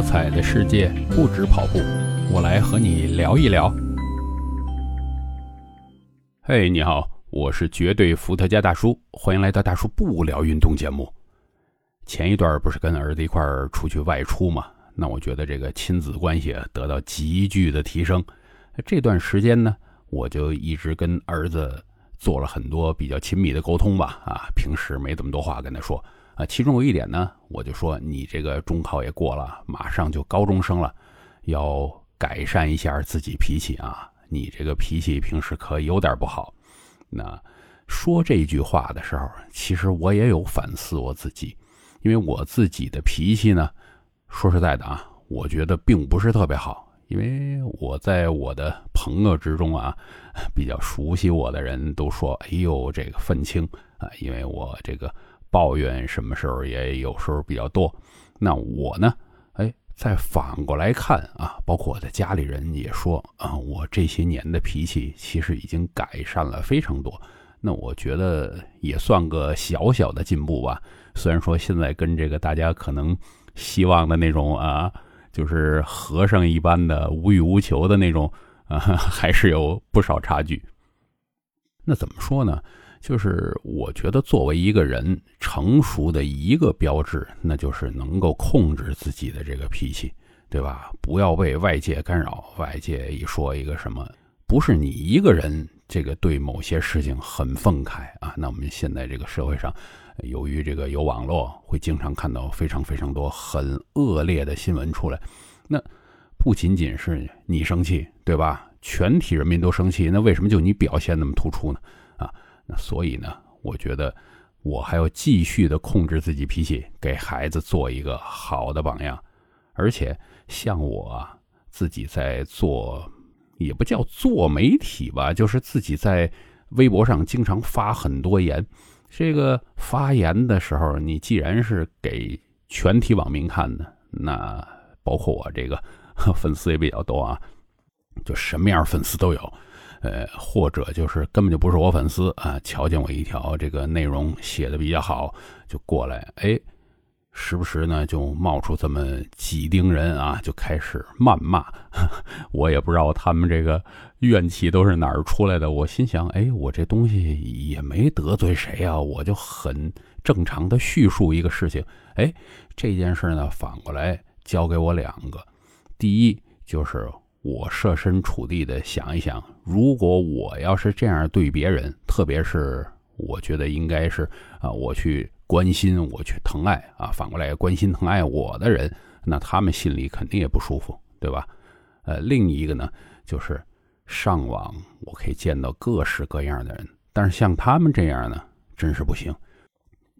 [0.00, 1.78] 多彩的世界不止跑步，
[2.32, 3.70] 我来和你聊一聊。
[6.40, 11.12] 嘿，你好，我是绝对伏特加大叔，欢迎来到大叔不聊运动节目。
[12.06, 14.64] 前一段不是跟儿子一块儿出去外出嘛？
[14.94, 18.24] 那我觉得这个亲子关系得到急剧的提升。
[18.86, 19.76] 这段时间呢，
[20.08, 21.78] 我就一直跟儿子
[22.18, 24.22] 做了很多比较亲密的沟通吧。
[24.24, 26.02] 啊，平时没这么多话跟他说。
[26.34, 30.94] 啊，其中有一点呢，我就说你这个中考也过了，马上就高中生了，
[31.42, 31.86] 要
[32.16, 34.10] 改善一下自己脾气啊。
[34.28, 36.54] 你这个脾气平时可有点不好。
[37.10, 37.38] 那
[37.88, 41.54] 说这句话的时候，其实我也有反思我自己，
[42.02, 43.68] 因为我自己的脾气呢，
[44.28, 46.90] 说实在的啊，我觉得并不是特别好。
[47.08, 49.94] 因为我在我的朋友之中啊，
[50.54, 55.12] 比较熟悉我的人都说：“哎呦，这个愤青啊！”因为我这个。
[55.50, 57.94] 抱怨什么时候也有时候比较多，
[58.38, 59.12] 那我呢？
[59.54, 67.20] 哎，再反过来看啊，包括我的家里人也说啊，我这些年的脾气其实已经改善了非常多。
[67.60, 70.80] 那我觉得也算个小小的进步吧。
[71.14, 73.14] 虽然说现在跟这个大家可能
[73.54, 74.90] 希望的那种啊，
[75.32, 78.32] 就是和尚一般的无欲无求的那种
[78.66, 80.64] 啊，还是有不少差距。
[81.84, 82.62] 那怎么说呢？
[83.00, 90.12] 就是我觉得，作为一个人成熟的一个标志，那就是能够控制自己的这个脾气，
[90.50, 90.92] 对吧？
[91.00, 92.52] 不要被外界干扰。
[92.58, 94.06] 外界一说一个什么，
[94.46, 98.34] 不是你一个人这个对某些事情很愤慨啊。
[98.36, 99.74] 那我们现在这个社会上，
[100.18, 105.18] 由于这个有网络，会经常看到非常非常多很恶劣的新闻出来。
[105.66, 105.82] 那
[106.36, 108.68] 不仅仅是你生气，对吧？
[108.82, 111.78] 全体人民都生气，那为什么就你表现那么突出呢？
[112.76, 114.14] 所以呢，我觉得
[114.62, 119.22] 我还要继续的控制自己脾气，给孩子做一个好的榜样。
[119.74, 120.18] 而且
[120.48, 121.26] 像我
[121.70, 123.10] 自己在做，
[123.58, 126.30] 也不叫做媒体吧，就是自己在
[126.70, 128.64] 微博上经常发很多言。
[129.08, 132.38] 这个发言的时候，你既然是给
[132.68, 134.64] 全体网民看的，那
[135.02, 135.82] 包括我这个
[136.36, 137.40] 粉丝也比较多啊，
[138.24, 139.52] 就什么样粉丝都有。
[140.00, 145.34] 呃，或者就是根本就不是我粉丝啊，瞧见我一条这个内容写的比较好，
[145.68, 146.58] 就过来，哎，
[147.32, 151.66] 时不时呢就冒出这么几丁人啊，就开始谩骂。
[152.50, 153.82] 我也不知道他们这个
[154.20, 155.70] 怨气都是哪儿出来的。
[155.70, 159.92] 我心想，哎，我这东西也没得罪谁啊，我就很
[160.24, 161.84] 正常的叙述一个事情。
[162.14, 162.32] 哎，
[162.74, 165.38] 这件事呢，反过来交给我两个，
[165.98, 167.06] 第一就是。
[167.42, 172.86] 我设身处地的想一想，如果我要是这样对别人，特别是
[173.16, 174.28] 我觉得应该是
[174.60, 181.48] 啊，我去关心、我去疼爱啊，反过来关心疼爱我的人，那他们心里肯定也不舒服，对吧？
[182.02, 182.86] 呃，另一个呢，
[183.24, 183.58] 就是
[184.04, 188.42] 上网我可以见到各式各样的人，但是像他们这样呢，
[188.76, 189.34] 真是不行。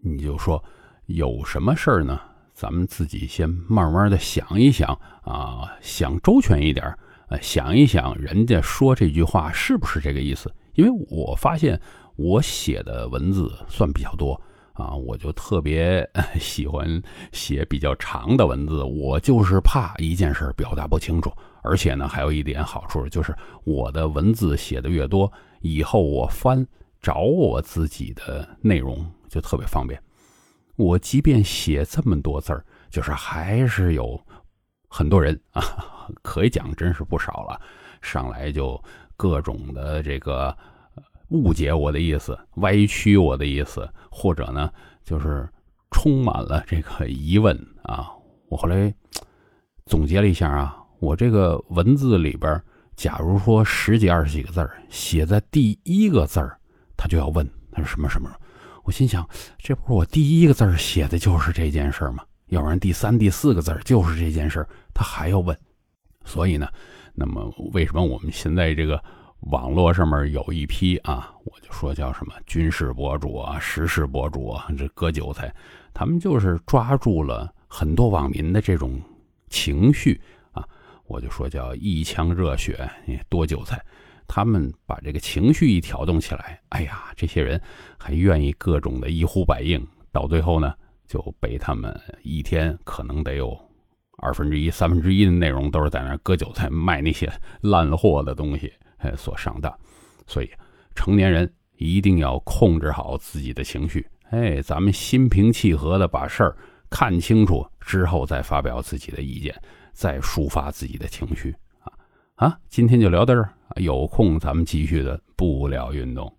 [0.03, 0.63] 你就说
[1.05, 2.19] 有什么事儿呢？
[2.53, 4.89] 咱们自己先慢慢的想一想
[5.21, 6.97] 啊，想周全一点。
[7.31, 10.53] 呃，想一想，人家说这句话是不是这个意思？
[10.73, 11.79] 因为我发现
[12.17, 14.39] 我写的文字算比较多
[14.73, 16.05] 啊，我就特别
[16.37, 18.83] 喜欢写比较长的文字。
[18.83, 21.31] 我就是怕一件事表达不清楚，
[21.63, 23.33] 而且呢，还有一点好处就是
[23.63, 25.31] 我的文字写的越多，
[25.61, 26.67] 以后我翻
[27.01, 29.97] 找我自己的内容就特别方便。
[30.75, 34.19] 我即便写这么多字儿，就是还是有
[34.91, 35.63] 很多人啊。
[36.21, 37.61] 可以讲，真是不少了。
[38.01, 38.81] 上来就
[39.15, 40.53] 各种的这个
[41.29, 44.69] 误解我的意思，歪曲我的意思，或者呢，
[45.05, 45.47] 就是
[45.89, 48.09] 充满了这个疑问啊。
[48.49, 48.93] 我后来
[49.85, 52.61] 总结了一下啊，我这个文字里边，
[52.97, 56.41] 假如说十几二十几个字，写在第一个字，
[56.97, 58.29] 他就要问他说什么什么。
[58.83, 59.25] 我心想，
[59.57, 62.25] 这不是我第一个字写的就是这件事吗？
[62.51, 65.57] 要不然第三、第四个字儿就是这件事儿，他还要问。
[66.25, 66.67] 所以呢，
[67.13, 69.01] 那么为什么我们现在这个
[69.51, 75.53] 网络上面有一批啊，我就说叫什么军事博主啊、时事博主啊，这割韭菜，
[75.93, 79.01] 他们就是抓住了很多网民的这种
[79.49, 80.19] 情绪
[80.51, 80.67] 啊，
[81.07, 82.89] 我就说叫一腔热血
[83.29, 83.81] 多韭菜，
[84.27, 87.59] 他们把这个情绪一挑动起来，哎呀，这些人
[87.97, 89.81] 还愿意各种的一呼百应，
[90.11, 90.73] 到最后呢，
[91.11, 91.93] 就被他们
[92.23, 93.59] 一天可能得有。
[94.19, 97.29] 二分之一、三分之一的内容都是在那割韭菜、卖那些
[97.61, 99.75] 烂货的东西，哎，所上当。
[100.25, 100.49] 所以，
[100.95, 106.57] 成年人一定要控制好自己的情绪，哎，咱们心平气和的把事儿
[106.89, 109.53] 看清楚之后再发表自己的意见，
[109.91, 111.91] 再抒发自己的情绪啊
[112.35, 112.57] 啊！
[112.69, 116.31] 今天就聊到这儿，有空咱们继续的不聊运动。